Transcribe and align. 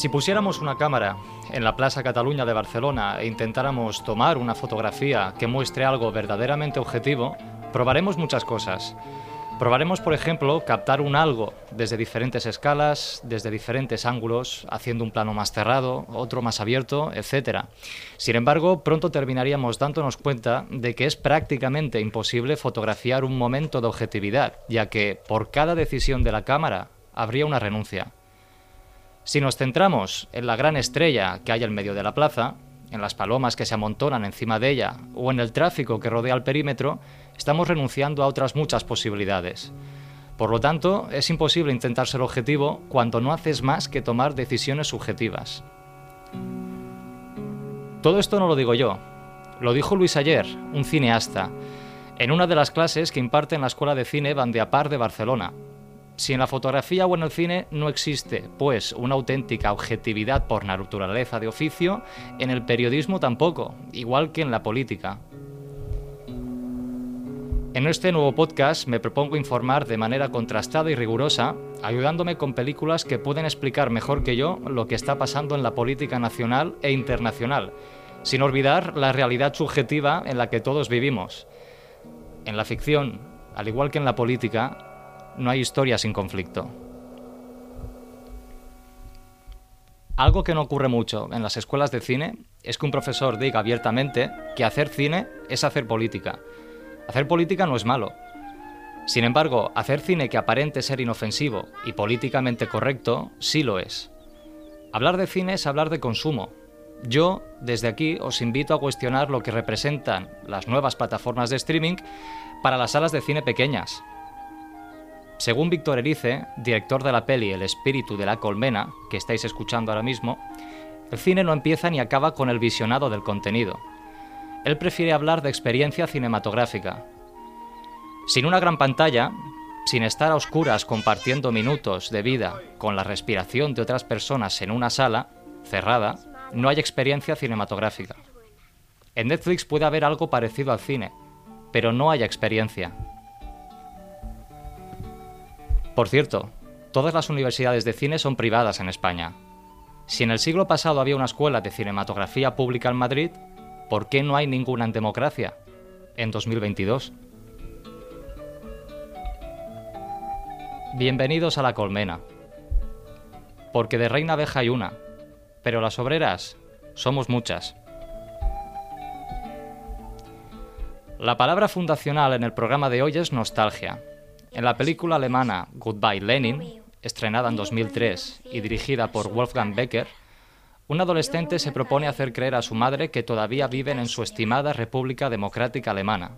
Si 0.00 0.08
pusiéramos 0.08 0.62
una 0.62 0.78
cámara 0.78 1.18
en 1.52 1.62
la 1.62 1.76
Plaza 1.76 2.02
Cataluña 2.02 2.46
de 2.46 2.54
Barcelona 2.54 3.20
e 3.20 3.26
intentáramos 3.26 4.02
tomar 4.02 4.38
una 4.38 4.54
fotografía 4.54 5.34
que 5.38 5.46
muestre 5.46 5.84
algo 5.84 6.10
verdaderamente 6.10 6.80
objetivo, 6.80 7.36
probaremos 7.70 8.16
muchas 8.16 8.46
cosas. 8.46 8.96
Probaremos, 9.58 10.00
por 10.00 10.14
ejemplo, 10.14 10.64
captar 10.64 11.02
un 11.02 11.16
algo 11.16 11.52
desde 11.72 11.98
diferentes 11.98 12.46
escalas, 12.46 13.20
desde 13.24 13.50
diferentes 13.50 14.06
ángulos, 14.06 14.66
haciendo 14.70 15.04
un 15.04 15.10
plano 15.10 15.34
más 15.34 15.52
cerrado, 15.52 16.06
otro 16.08 16.40
más 16.40 16.60
abierto, 16.60 17.12
etc. 17.12 17.66
Sin 18.16 18.36
embargo, 18.36 18.82
pronto 18.82 19.10
terminaríamos 19.10 19.78
dándonos 19.78 20.16
cuenta 20.16 20.64
de 20.70 20.94
que 20.94 21.04
es 21.04 21.16
prácticamente 21.16 22.00
imposible 22.00 22.56
fotografiar 22.56 23.22
un 23.22 23.36
momento 23.36 23.82
de 23.82 23.88
objetividad, 23.88 24.60
ya 24.66 24.86
que 24.86 25.20
por 25.28 25.50
cada 25.50 25.74
decisión 25.74 26.22
de 26.22 26.32
la 26.32 26.46
cámara 26.46 26.88
habría 27.12 27.44
una 27.44 27.58
renuncia. 27.58 28.14
Si 29.24 29.40
nos 29.40 29.56
centramos 29.56 30.28
en 30.32 30.46
la 30.46 30.56
gran 30.56 30.76
estrella 30.76 31.40
que 31.44 31.52
hay 31.52 31.62
en 31.62 31.74
medio 31.74 31.94
de 31.94 32.02
la 32.02 32.14
plaza, 32.14 32.54
en 32.90 33.00
las 33.00 33.14
palomas 33.14 33.54
que 33.54 33.66
se 33.66 33.74
amontonan 33.74 34.24
encima 34.24 34.58
de 34.58 34.70
ella 34.70 34.96
o 35.14 35.30
en 35.30 35.40
el 35.40 35.52
tráfico 35.52 36.00
que 36.00 36.10
rodea 36.10 36.34
el 36.34 36.42
perímetro, 36.42 36.98
estamos 37.36 37.68
renunciando 37.68 38.22
a 38.22 38.26
otras 38.26 38.56
muchas 38.56 38.84
posibilidades. 38.84 39.72
Por 40.36 40.50
lo 40.50 40.58
tanto, 40.58 41.08
es 41.12 41.28
imposible 41.30 41.72
intentar 41.72 42.06
ser 42.06 42.22
objetivo 42.22 42.80
cuando 42.88 43.20
no 43.20 43.32
haces 43.32 43.62
más 43.62 43.88
que 43.88 44.02
tomar 44.02 44.34
decisiones 44.34 44.88
subjetivas. 44.88 45.62
Todo 48.02 48.18
esto 48.18 48.40
no 48.40 48.48
lo 48.48 48.56
digo 48.56 48.72
yo, 48.74 48.98
lo 49.60 49.74
dijo 49.74 49.94
Luis 49.94 50.16
Ayer, 50.16 50.46
un 50.72 50.84
cineasta, 50.84 51.50
en 52.18 52.32
una 52.32 52.46
de 52.46 52.54
las 52.54 52.70
clases 52.70 53.12
que 53.12 53.20
imparte 53.20 53.54
en 53.54 53.60
la 53.60 53.66
Escuela 53.66 53.94
de 53.94 54.06
Cine 54.06 54.32
Van 54.32 54.52
de 54.52 54.60
Apar 54.60 54.88
de 54.88 54.96
Barcelona, 54.96 55.52
si 56.20 56.34
en 56.34 56.40
la 56.40 56.46
fotografía 56.46 57.06
o 57.06 57.16
en 57.16 57.22
el 57.22 57.30
cine 57.30 57.66
no 57.70 57.88
existe, 57.88 58.44
pues, 58.58 58.92
una 58.92 59.14
auténtica 59.14 59.72
objetividad 59.72 60.46
por 60.46 60.66
naturaleza 60.66 61.40
de 61.40 61.48
oficio, 61.48 62.02
en 62.38 62.50
el 62.50 62.66
periodismo 62.66 63.20
tampoco, 63.20 63.74
igual 63.94 64.30
que 64.30 64.42
en 64.42 64.50
la 64.50 64.62
política. 64.62 65.18
En 67.72 67.86
este 67.86 68.12
nuevo 68.12 68.34
podcast 68.34 68.86
me 68.86 69.00
propongo 69.00 69.38
informar 69.38 69.86
de 69.86 69.96
manera 69.96 70.28
contrastada 70.28 70.90
y 70.90 70.94
rigurosa, 70.94 71.54
ayudándome 71.82 72.36
con 72.36 72.52
películas 72.52 73.06
que 73.06 73.18
pueden 73.18 73.46
explicar 73.46 73.88
mejor 73.88 74.22
que 74.22 74.36
yo 74.36 74.58
lo 74.66 74.86
que 74.86 74.96
está 74.96 75.16
pasando 75.16 75.54
en 75.54 75.62
la 75.62 75.74
política 75.74 76.18
nacional 76.18 76.74
e 76.82 76.92
internacional, 76.92 77.72
sin 78.24 78.42
olvidar 78.42 78.94
la 78.94 79.12
realidad 79.12 79.54
subjetiva 79.54 80.22
en 80.26 80.36
la 80.36 80.50
que 80.50 80.60
todos 80.60 80.90
vivimos. 80.90 81.46
En 82.44 82.58
la 82.58 82.66
ficción, 82.66 83.20
al 83.56 83.68
igual 83.68 83.90
que 83.90 83.96
en 83.96 84.04
la 84.04 84.16
política, 84.16 84.89
no 85.36 85.50
hay 85.50 85.60
historia 85.60 85.98
sin 85.98 86.12
conflicto. 86.12 86.68
Algo 90.16 90.44
que 90.44 90.54
no 90.54 90.60
ocurre 90.60 90.88
mucho 90.88 91.28
en 91.32 91.42
las 91.42 91.56
escuelas 91.56 91.90
de 91.90 92.00
cine 92.00 92.34
es 92.62 92.76
que 92.76 92.84
un 92.84 92.92
profesor 92.92 93.38
diga 93.38 93.60
abiertamente 93.60 94.30
que 94.54 94.64
hacer 94.64 94.88
cine 94.88 95.26
es 95.48 95.64
hacer 95.64 95.86
política. 95.86 96.38
Hacer 97.08 97.26
política 97.26 97.66
no 97.66 97.74
es 97.74 97.86
malo. 97.86 98.12
Sin 99.06 99.24
embargo, 99.24 99.72
hacer 99.74 100.00
cine 100.00 100.28
que 100.28 100.36
aparente 100.36 100.82
ser 100.82 101.00
inofensivo 101.00 101.68
y 101.86 101.94
políticamente 101.94 102.68
correcto 102.68 103.30
sí 103.38 103.62
lo 103.62 103.78
es. 103.78 104.10
Hablar 104.92 105.16
de 105.16 105.26
cine 105.26 105.54
es 105.54 105.66
hablar 105.66 105.88
de 105.88 106.00
consumo. 106.00 106.50
Yo, 107.08 107.42
desde 107.60 107.88
aquí, 107.88 108.18
os 108.20 108.42
invito 108.42 108.74
a 108.74 108.78
cuestionar 108.78 109.30
lo 109.30 109.40
que 109.40 109.50
representan 109.50 110.28
las 110.46 110.68
nuevas 110.68 110.96
plataformas 110.96 111.48
de 111.48 111.56
streaming 111.56 111.96
para 112.62 112.76
las 112.76 112.90
salas 112.90 113.10
de 113.10 113.22
cine 113.22 113.40
pequeñas, 113.40 114.02
según 115.40 115.70
Víctor 115.70 115.98
Erice, 115.98 116.46
director 116.58 117.02
de 117.02 117.12
la 117.12 117.24
peli 117.24 117.50
El 117.50 117.62
espíritu 117.62 118.18
de 118.18 118.26
la 118.26 118.36
colmena, 118.36 118.92
que 119.08 119.16
estáis 119.16 119.42
escuchando 119.46 119.90
ahora 119.90 120.02
mismo, 120.02 120.38
el 121.10 121.18
cine 121.18 121.42
no 121.42 121.54
empieza 121.54 121.88
ni 121.88 121.98
acaba 121.98 122.34
con 122.34 122.50
el 122.50 122.58
visionado 122.58 123.08
del 123.08 123.22
contenido. 123.22 123.80
Él 124.66 124.76
prefiere 124.76 125.14
hablar 125.14 125.40
de 125.40 125.48
experiencia 125.48 126.06
cinematográfica. 126.06 127.06
Sin 128.26 128.44
una 128.44 128.60
gran 128.60 128.76
pantalla, 128.76 129.32
sin 129.86 130.02
estar 130.02 130.30
a 130.30 130.36
oscuras 130.36 130.84
compartiendo 130.84 131.52
minutos 131.52 132.10
de 132.10 132.20
vida 132.20 132.60
con 132.76 132.94
la 132.94 133.02
respiración 133.02 133.72
de 133.72 133.80
otras 133.80 134.04
personas 134.04 134.60
en 134.60 134.70
una 134.70 134.90
sala 134.90 135.30
cerrada, 135.64 136.16
no 136.52 136.68
hay 136.68 136.78
experiencia 136.78 137.34
cinematográfica. 137.34 138.16
En 139.14 139.28
Netflix 139.28 139.64
puede 139.64 139.86
haber 139.86 140.04
algo 140.04 140.28
parecido 140.28 140.70
al 140.70 140.80
cine, 140.80 141.12
pero 141.72 141.94
no 141.94 142.10
hay 142.10 142.24
experiencia. 142.24 142.92
Por 146.00 146.08
cierto, 146.08 146.48
todas 146.92 147.12
las 147.12 147.28
universidades 147.28 147.84
de 147.84 147.92
cine 147.92 148.18
son 148.18 148.34
privadas 148.34 148.80
en 148.80 148.88
España. 148.88 149.34
Si 150.06 150.24
en 150.24 150.30
el 150.30 150.38
siglo 150.38 150.66
pasado 150.66 150.98
había 150.98 151.14
una 151.14 151.26
escuela 151.26 151.60
de 151.60 151.70
cinematografía 151.70 152.56
pública 152.56 152.88
en 152.88 152.96
Madrid, 152.96 153.30
¿por 153.90 154.08
qué 154.08 154.22
no 154.22 154.34
hay 154.34 154.46
ninguna 154.46 154.86
en 154.86 154.92
democracia 154.92 155.58
en 156.16 156.30
2022? 156.30 157.12
Bienvenidos 160.94 161.58
a 161.58 161.62
la 161.62 161.74
colmena. 161.74 162.20
Porque 163.70 163.98
de 163.98 164.08
reina 164.08 164.32
abeja 164.32 164.60
hay 164.60 164.70
una, 164.70 164.94
pero 165.62 165.82
las 165.82 165.98
obreras 165.98 166.56
somos 166.94 167.28
muchas. 167.28 167.76
La 171.18 171.36
palabra 171.36 171.68
fundacional 171.68 172.32
en 172.32 172.42
el 172.42 172.54
programa 172.54 172.88
de 172.88 173.02
hoy 173.02 173.12
es 173.18 173.34
nostalgia. 173.34 174.02
En 174.52 174.64
la 174.64 174.76
película 174.76 175.16
alemana 175.16 175.68
Goodbye 175.74 176.20
Lenin, 176.20 176.82
estrenada 177.02 177.48
en 177.48 177.56
2003 177.56 178.42
y 178.50 178.60
dirigida 178.60 179.12
por 179.12 179.32
Wolfgang 179.32 179.76
Becker, 179.76 180.08
un 180.88 181.00
adolescente 181.00 181.60
se 181.60 181.70
propone 181.70 182.08
hacer 182.08 182.32
creer 182.32 182.56
a 182.56 182.62
su 182.62 182.74
madre 182.74 183.12
que 183.12 183.22
todavía 183.22 183.68
viven 183.68 184.00
en 184.00 184.08
su 184.08 184.24
estimada 184.24 184.72
República 184.72 185.30
Democrática 185.30 185.92
Alemana, 185.92 186.32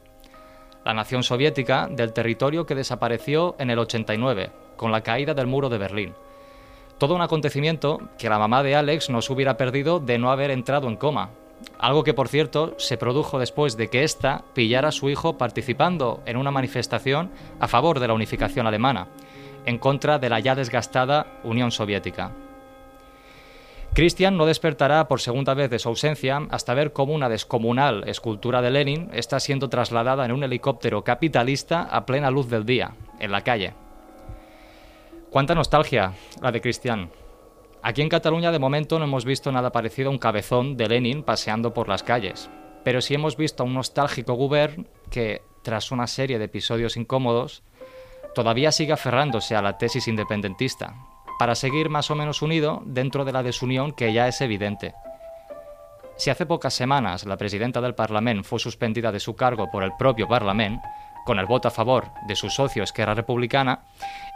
la 0.85 0.93
nación 0.93 1.23
soviética 1.23 1.89
del 1.91 2.13
territorio 2.13 2.67
que 2.67 2.75
desapareció 2.75 3.57
en 3.59 3.71
el 3.71 3.79
89, 3.79 4.51
con 4.77 4.93
la 4.93 5.03
caída 5.03 5.33
del 5.33 5.47
muro 5.47 5.71
de 5.71 5.79
Berlín. 5.79 6.15
Todo 6.99 7.15
un 7.15 7.23
acontecimiento 7.23 8.11
que 8.19 8.29
la 8.29 8.39
mamá 8.39 8.63
de 8.63 8.77
Alex 8.77 9.09
no 9.09 9.23
se 9.23 9.33
hubiera 9.33 9.57
perdido 9.57 10.01
de 10.01 10.19
no 10.19 10.31
haber 10.31 10.51
entrado 10.51 10.87
en 10.87 10.97
coma, 10.97 11.31
algo 11.79 12.05
que, 12.05 12.15
por 12.15 12.29
cierto, 12.29 12.75
se 12.79 12.97
produjo 12.97 13.39
después 13.39 13.77
de 13.77 13.89
que 13.89 14.05
ésta 14.05 14.45
pillara 14.55 14.89
a 14.89 14.93
su 14.93 15.11
hijo 15.11 15.39
participando 15.39 16.23
en 16.27 16.37
una 16.37 16.51
manifestación 16.51 17.31
a 17.61 17.69
favor 17.69 18.01
de 18.01 18.09
la 18.09 18.15
unificación 18.15 18.67
alemana, 18.67 19.09
en 19.67 19.79
contra 19.79 20.19
de 20.19 20.29
la 20.29 20.41
ya 20.41 20.55
desgastada 20.55 21.27
Unión 21.45 21.71
Soviética. 21.71 22.33
Christian 23.95 24.39
no 24.39 24.47
despertará 24.47 25.07
por 25.07 25.21
segunda 25.21 25.53
vez 25.53 25.69
de 25.69 25.79
su 25.79 25.91
ausencia 25.91 26.41
hasta 26.51 26.73
ver 26.73 26.95
cómo 26.95 27.13
una 27.13 27.29
descomunal 27.29 28.09
escultura 28.09 28.63
de 28.63 28.71
Lenin 28.71 29.11
está 29.13 29.39
siendo 29.39 29.69
trasladada 29.69 30.25
en 30.25 30.33
un 30.33 30.43
helicóptero 30.45 31.05
capitalista 31.05 31.83
a 31.83 32.07
plena 32.07 32.31
luz 32.31 32.49
del 32.49 32.65
día, 32.65 32.95
en 33.21 33.31
la 33.31 33.43
calle. 33.43 33.75
Cuánta 35.29 35.55
nostalgia 35.55 36.15
la 36.41 36.51
de 36.53 36.63
Christian. 36.63 37.11
Aquí 37.85 38.01
en 38.01 38.09
Cataluña 38.09 38.53
de 38.53 38.61
momento 38.61 38.99
no 38.99 39.07
hemos 39.07 39.25
visto 39.25 39.51
nada 39.51 39.73
parecido 39.73 40.09
a 40.09 40.13
un 40.13 40.19
cabezón 40.19 40.77
de 40.77 40.89
Lenin 40.89 41.25
paseando 41.25 41.75
por 41.75 41.89
las 41.89 42.05
calles, 42.05 42.49
pero 42.85 43.01
sí 43.01 43.15
hemos 43.15 43.37
visto 43.37 43.63
a 43.63 43.67
un 43.67 43.75
nostálgico 43.75 44.35
gobierno 44.35 44.85
que, 45.11 45.43
tras 45.63 45.91
una 45.91 46.07
serie 46.07 46.39
de 46.39 46.45
episodios 46.45 46.97
incómodos, 46.97 47.65
todavía 48.37 48.71
sigue 48.71 48.93
aferrándose 48.93 49.57
a 49.57 49.63
la 49.63 49.79
tesis 49.79 50.07
independentista, 50.07 50.95
para 51.41 51.57
seguir 51.57 51.89
más 51.89 52.09
o 52.13 52.15
menos 52.15 52.41
unido 52.41 52.83
dentro 52.87 53.25
de 53.25 53.33
la 53.33 53.43
desunión 53.43 53.91
que 53.91 54.13
ya 54.13 54.29
es 54.29 54.41
evidente. 54.41 54.95
Si 56.17 56.31
hace 56.31 56.47
pocas 56.47 56.75
semanas 56.75 57.27
la 57.27 57.37
presidenta 57.37 57.81
del 57.81 57.97
Parlamento 57.97 58.45
fue 58.45 58.61
suspendida 58.61 59.11
de 59.11 59.19
su 59.19 59.35
cargo 59.35 59.73
por 59.73 59.83
el 59.83 59.91
propio 59.99 60.29
Parlamento, 60.29 60.87
con 61.25 61.39
el 61.39 61.47
voto 61.47 61.69
a 61.69 61.71
favor 61.71 62.09
de 62.27 62.37
su 62.37 62.51
socio 62.51 62.83
Esquerra 62.83 63.15
Republicana, 63.15 63.81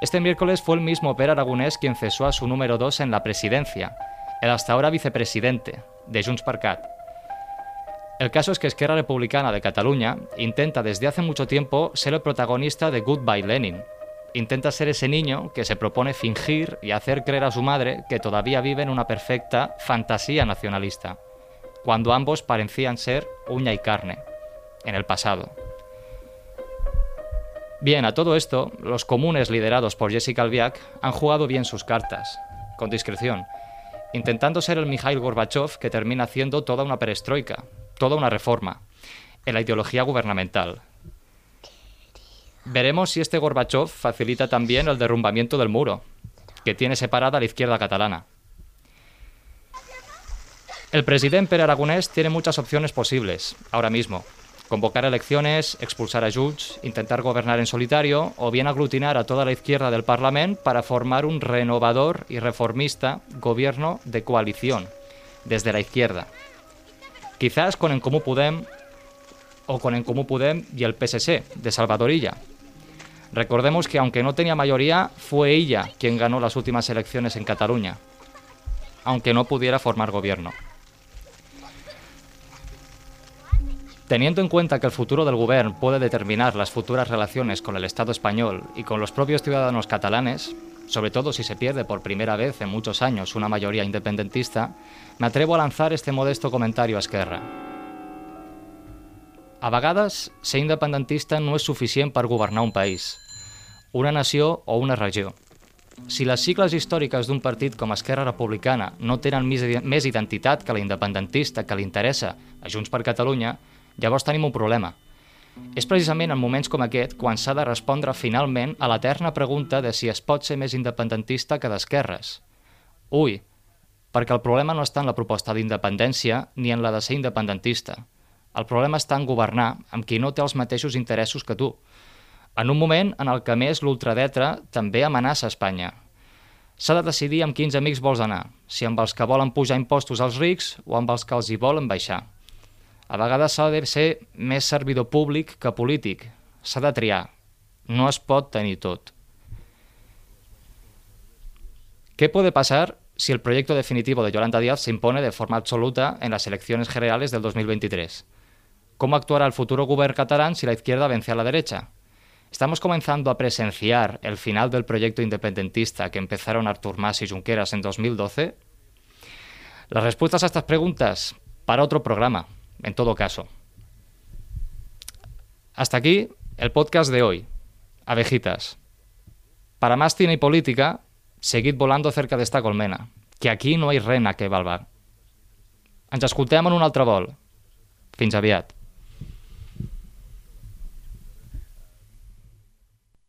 este 0.00 0.20
miércoles 0.20 0.62
fue 0.62 0.76
el 0.76 0.82
mismo 0.82 1.16
Per 1.16 1.30
Aragonés 1.30 1.78
quien 1.78 1.96
cesó 1.96 2.26
a 2.26 2.32
su 2.32 2.46
número 2.46 2.78
2 2.78 3.00
en 3.00 3.10
la 3.10 3.22
presidencia, 3.22 3.96
el 4.42 4.50
hasta 4.50 4.72
ahora 4.72 4.90
vicepresidente 4.90 5.82
de 6.06 6.22
Junts 6.22 6.42
per 6.42 6.58
Cat. 6.58 6.84
El 8.18 8.30
caso 8.30 8.50
es 8.50 8.58
que 8.58 8.66
Esquerra 8.66 8.94
Republicana 8.94 9.52
de 9.52 9.60
Cataluña 9.60 10.16
intenta 10.38 10.82
desde 10.82 11.06
hace 11.06 11.20
mucho 11.20 11.46
tiempo 11.46 11.90
ser 11.94 12.14
el 12.14 12.22
protagonista 12.22 12.90
de 12.90 13.00
Goodbye 13.00 13.46
Lenin. 13.46 13.82
Intenta 14.32 14.70
ser 14.70 14.88
ese 14.88 15.08
niño 15.08 15.52
que 15.52 15.64
se 15.66 15.76
propone 15.76 16.14
fingir 16.14 16.78
y 16.82 16.92
hacer 16.92 17.24
creer 17.24 17.44
a 17.44 17.50
su 17.50 17.62
madre 17.62 18.04
que 18.08 18.18
todavía 18.18 18.62
vive 18.62 18.82
en 18.82 18.88
una 18.88 19.06
perfecta 19.06 19.76
fantasía 19.78 20.46
nacionalista, 20.46 21.18
cuando 21.84 22.12
ambos 22.12 22.42
parecían 22.42 22.96
ser 22.96 23.26
uña 23.48 23.72
y 23.72 23.78
carne, 23.78 24.18
en 24.84 24.94
el 24.94 25.04
pasado. 25.04 25.50
Bien, 27.86 28.04
a 28.04 28.14
todo 28.14 28.34
esto, 28.34 28.72
los 28.82 29.04
comunes 29.04 29.48
liderados 29.48 29.94
por 29.94 30.10
Jessica 30.10 30.42
Albiac 30.42 30.76
han 31.02 31.12
jugado 31.12 31.46
bien 31.46 31.64
sus 31.64 31.84
cartas, 31.84 32.36
con 32.78 32.90
discreción, 32.90 33.46
intentando 34.12 34.60
ser 34.60 34.78
el 34.78 34.86
Mikhail 34.86 35.20
Gorbachev 35.20 35.78
que 35.78 35.88
termina 35.88 36.24
haciendo 36.24 36.64
toda 36.64 36.82
una 36.82 36.98
perestroika, 36.98 37.62
toda 37.96 38.16
una 38.16 38.28
reforma 38.28 38.80
en 39.44 39.54
la 39.54 39.60
ideología 39.60 40.02
gubernamental. 40.02 40.80
Veremos 42.64 43.10
si 43.10 43.20
este 43.20 43.38
Gorbachev 43.38 43.86
facilita 43.86 44.48
también 44.48 44.88
el 44.88 44.98
derrumbamiento 44.98 45.56
del 45.56 45.68
muro, 45.68 46.02
que 46.64 46.74
tiene 46.74 46.96
separada 46.96 47.36
a 47.36 47.40
la 47.40 47.46
izquierda 47.46 47.78
catalana. 47.78 48.24
El 50.90 51.04
presidente 51.04 51.54
Aragonés 51.62 52.08
tiene 52.10 52.30
muchas 52.30 52.58
opciones 52.58 52.90
posibles 52.90 53.54
ahora 53.70 53.90
mismo. 53.90 54.24
Convocar 54.68 55.04
elecciones, 55.04 55.76
expulsar 55.80 56.24
a 56.24 56.32
Junts, 56.32 56.80
intentar 56.82 57.22
gobernar 57.22 57.60
en 57.60 57.66
solitario 57.66 58.32
o 58.36 58.50
bien 58.50 58.66
aglutinar 58.66 59.16
a 59.16 59.24
toda 59.24 59.44
la 59.44 59.52
izquierda 59.52 59.92
del 59.92 60.02
Parlamento 60.02 60.60
para 60.62 60.82
formar 60.82 61.24
un 61.24 61.40
renovador 61.40 62.26
y 62.28 62.40
reformista 62.40 63.20
gobierno 63.38 64.00
de 64.04 64.24
coalición 64.24 64.88
desde 65.44 65.72
la 65.72 65.78
izquierda. 65.78 66.26
Quizás 67.38 67.76
con 67.76 67.92
En 67.92 68.00
Comú 68.00 68.22
Podem 68.22 68.64
o 69.66 69.78
con 69.78 69.94
En 69.94 70.02
Comú 70.02 70.26
Podem 70.26 70.64
y 70.76 70.82
el 70.82 70.94
PSC 70.94 71.44
de 71.54 71.70
Salvador 71.70 72.10
Illa. 72.10 72.34
Recordemos 73.32 73.86
que 73.86 73.98
aunque 73.98 74.24
no 74.24 74.34
tenía 74.34 74.56
mayoría, 74.56 75.10
fue 75.16 75.52
ella 75.52 75.90
quien 75.98 76.16
ganó 76.16 76.40
las 76.40 76.56
últimas 76.56 76.90
elecciones 76.90 77.36
en 77.36 77.44
Cataluña, 77.44 77.98
aunque 79.04 79.32
no 79.32 79.44
pudiera 79.44 79.78
formar 79.78 80.10
gobierno. 80.10 80.52
Teniendo 84.08 84.40
en 84.40 84.48
cuenta 84.48 84.78
que 84.78 84.86
el 84.86 84.92
futuro 84.92 85.24
del 85.24 85.34
gobierno 85.34 85.74
puede 85.74 85.98
determinar 85.98 86.54
las 86.54 86.70
futuras 86.70 87.08
relaciones 87.08 87.60
con 87.60 87.76
el 87.76 87.84
Estado 87.84 88.12
español 88.12 88.62
y 88.76 88.84
con 88.84 89.00
los 89.00 89.10
propios 89.10 89.42
ciudadanos 89.42 89.88
catalanes, 89.88 90.54
sobre 90.86 91.10
todo 91.10 91.32
si 91.32 91.42
se 91.42 91.56
pierde 91.56 91.84
por 91.84 92.02
primera 92.02 92.36
vez 92.36 92.60
en 92.60 92.68
muchos 92.68 93.02
años 93.02 93.34
una 93.34 93.48
mayoría 93.48 93.82
independentista, 93.82 94.76
me 95.18 95.26
atrevo 95.26 95.56
a 95.56 95.58
lanzar 95.58 95.92
este 95.92 96.12
modesto 96.12 96.52
comentario 96.52 96.96
a 96.96 97.00
Esquerra. 97.00 97.42
A 99.60 99.70
vegades, 99.70 100.30
ser 100.42 100.60
independentista 100.60 101.40
no 101.40 101.56
és 101.58 101.64
suficient 101.66 102.12
per 102.14 102.28
governar 102.30 102.62
un 102.62 102.70
país, 102.70 103.16
una 103.90 104.12
nació 104.12 104.62
o 104.66 104.76
una 104.78 104.94
regió. 104.94 105.34
Si 106.06 106.28
les 106.28 106.44
sigles 106.44 106.76
històriques 106.76 107.26
d'un 107.26 107.40
partit 107.40 107.74
com 107.74 107.90
Esquerra 107.90 108.28
Republicana 108.28 108.92
no 109.00 109.16
tenen 109.18 109.48
més 109.48 110.06
identitat 110.06 110.62
que 110.62 110.76
la 110.76 110.82
independentista 110.84 111.64
que 111.66 111.74
li 111.74 111.82
interessa 111.82 112.36
a 112.60 112.70
Junts 112.70 112.92
per 112.92 113.02
Catalunya, 113.02 113.56
llavors 113.98 114.24
tenim 114.24 114.44
un 114.44 114.54
problema– 114.54 114.94
és 115.76 115.86
precisament 115.88 116.32
en 116.32 116.40
moments 116.40 116.68
com 116.72 116.82
aquest 116.84 117.14
quan 117.20 117.38
s'ha 117.40 117.54
de 117.56 117.64
respondre 117.64 118.12
finalment 118.16 118.74
a 118.78 118.88
l'eterna 118.92 119.32
pregunta 119.36 119.80
de 119.84 119.92
si 119.96 120.10
es 120.12 120.20
pot 120.20 120.44
ser 120.44 120.56
més 120.60 120.74
independentista 120.76 121.58
que 121.60 121.70
d'esquerres. 121.72 122.40
Ui, 123.10 123.38
perquè 124.12 124.36
el 124.36 124.44
problema 124.44 124.76
no 124.76 124.84
està 124.84 125.00
en 125.00 125.08
la 125.10 125.16
proposta 125.16 125.54
d'independència 125.56 126.46
ni 126.56 126.72
en 126.72 126.84
la 126.84 126.92
de 126.92 127.00
ser 127.00 127.16
independentista. 127.16 127.96
El 128.56 128.68
problema 128.68 129.00
està 129.00 129.16
en 129.16 129.26
governar 129.28 129.70
amb 129.92 130.04
qui 130.08 130.20
no 130.20 130.32
té 130.32 130.44
els 130.44 130.56
mateixos 130.56 130.96
interessos 130.96 131.44
que 131.44 131.56
tu. 131.56 131.72
En 132.56 132.72
un 132.72 132.78
moment 132.80 133.12
en 133.20 133.28
el 133.28 133.42
que 133.44 133.56
més 133.56 133.82
l'ultradetra 133.84 134.56
també 134.72 135.04
amenaça 135.04 135.48
Espanya. 135.52 135.92
S'ha 136.76 136.96
de 136.96 137.04
decidir 137.04 137.42
amb 137.44 137.56
quins 137.56 137.76
amics 137.76 138.00
vols 138.04 138.20
anar, 138.20 138.46
si 138.68 138.84
amb 138.84 139.00
els 139.00 139.16
que 139.16 139.28
volen 139.28 139.52
pujar 139.56 139.80
impostos 139.80 140.20
als 140.20 140.40
rics 140.40 140.74
o 140.84 140.96
amb 140.96 141.12
els 141.12 141.24
que 141.24 141.36
els 141.36 141.48
hi 141.48 141.56
volen 141.60 141.88
baixar. 141.88 142.24
A 143.08 143.16
vegades 143.16 143.54
s'ha 143.54 143.68
de 143.70 143.84
ser 143.86 144.06
més 144.34 144.66
servidor 144.66 145.06
públic 145.10 145.54
que 145.62 145.70
polític. 145.70 146.26
S'ha 146.62 146.80
de. 146.82 147.20
No 147.86 148.08
es 148.08 148.18
pot 148.18 148.50
tenir 148.50 148.80
tot. 148.80 149.12
¿Qué 152.16 152.28
puede 152.28 152.50
pasar 152.50 152.98
si 153.16 153.30
el 153.32 153.40
proyecto 153.40 153.74
definitivo 153.74 154.24
de 154.24 154.32
Yolanda 154.32 154.58
Díaz 154.58 154.80
se 154.80 154.90
impone 154.90 155.22
de 155.22 155.30
forma 155.30 155.56
absoluta 155.56 156.18
en 156.20 156.32
las 156.32 156.46
elecciones 156.46 156.88
generales 156.88 157.30
del 157.30 157.42
2023? 157.42 158.24
¿Cómo 158.96 159.14
actuará 159.14 159.46
el 159.46 159.52
futuro 159.52 159.84
gobierno 159.84 160.16
catalán 160.16 160.56
si 160.56 160.66
la 160.66 160.72
izquierda 160.72 161.06
vence 161.06 161.30
a 161.30 161.36
la 161.36 161.44
derecha? 161.44 161.90
¿Estamos 162.50 162.80
comenzando 162.80 163.30
a 163.30 163.36
presenciar 163.36 164.18
el 164.22 164.36
final 164.36 164.70
del 164.70 164.84
proyecto 164.84 165.22
independentista 165.22 166.10
que 166.10 166.18
empezaron 166.18 166.66
Artur 166.66 166.96
Mas 166.96 167.22
y 167.22 167.28
Junqueras 167.28 167.72
en 167.72 167.82
2012? 167.82 168.56
Las 169.90 170.02
respuestas 170.02 170.42
a 170.42 170.46
estas 170.46 170.64
preguntas 170.64 171.36
para 171.66 171.84
otro 171.84 172.02
programa 172.02 172.46
en 172.82 172.94
todo 172.94 173.14
caso. 173.14 173.46
Hasta 175.74 175.96
aquí 175.96 176.28
el 176.56 176.72
podcast 176.72 177.10
de 177.10 177.22
hoy. 177.22 177.46
Abejitas. 178.06 178.78
Para 179.78 179.96
más 179.96 180.14
cine 180.14 180.34
y 180.34 180.36
política, 180.36 181.00
seguid 181.40 181.76
volando 181.76 182.10
cerca 182.10 182.36
de 182.36 182.42
esta 182.42 182.62
colmena, 182.62 183.10
que 183.38 183.50
aquí 183.50 183.76
no 183.76 183.90
hay 183.90 183.98
rena 183.98 184.34
que 184.34 184.48
valvar. 184.48 184.86
Ens 186.10 186.24
escoltem 186.24 186.66
en 186.66 186.72
un 186.72 186.82
altre 186.86 187.04
vol. 187.04 187.28
Fins 188.16 188.34
aviat. 188.38 188.72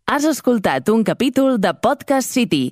Has 0.08 0.24
escoltat 0.24 0.88
un 0.88 1.04
capítol 1.04 1.58
de 1.60 1.74
Podcast 1.74 2.32
City, 2.32 2.72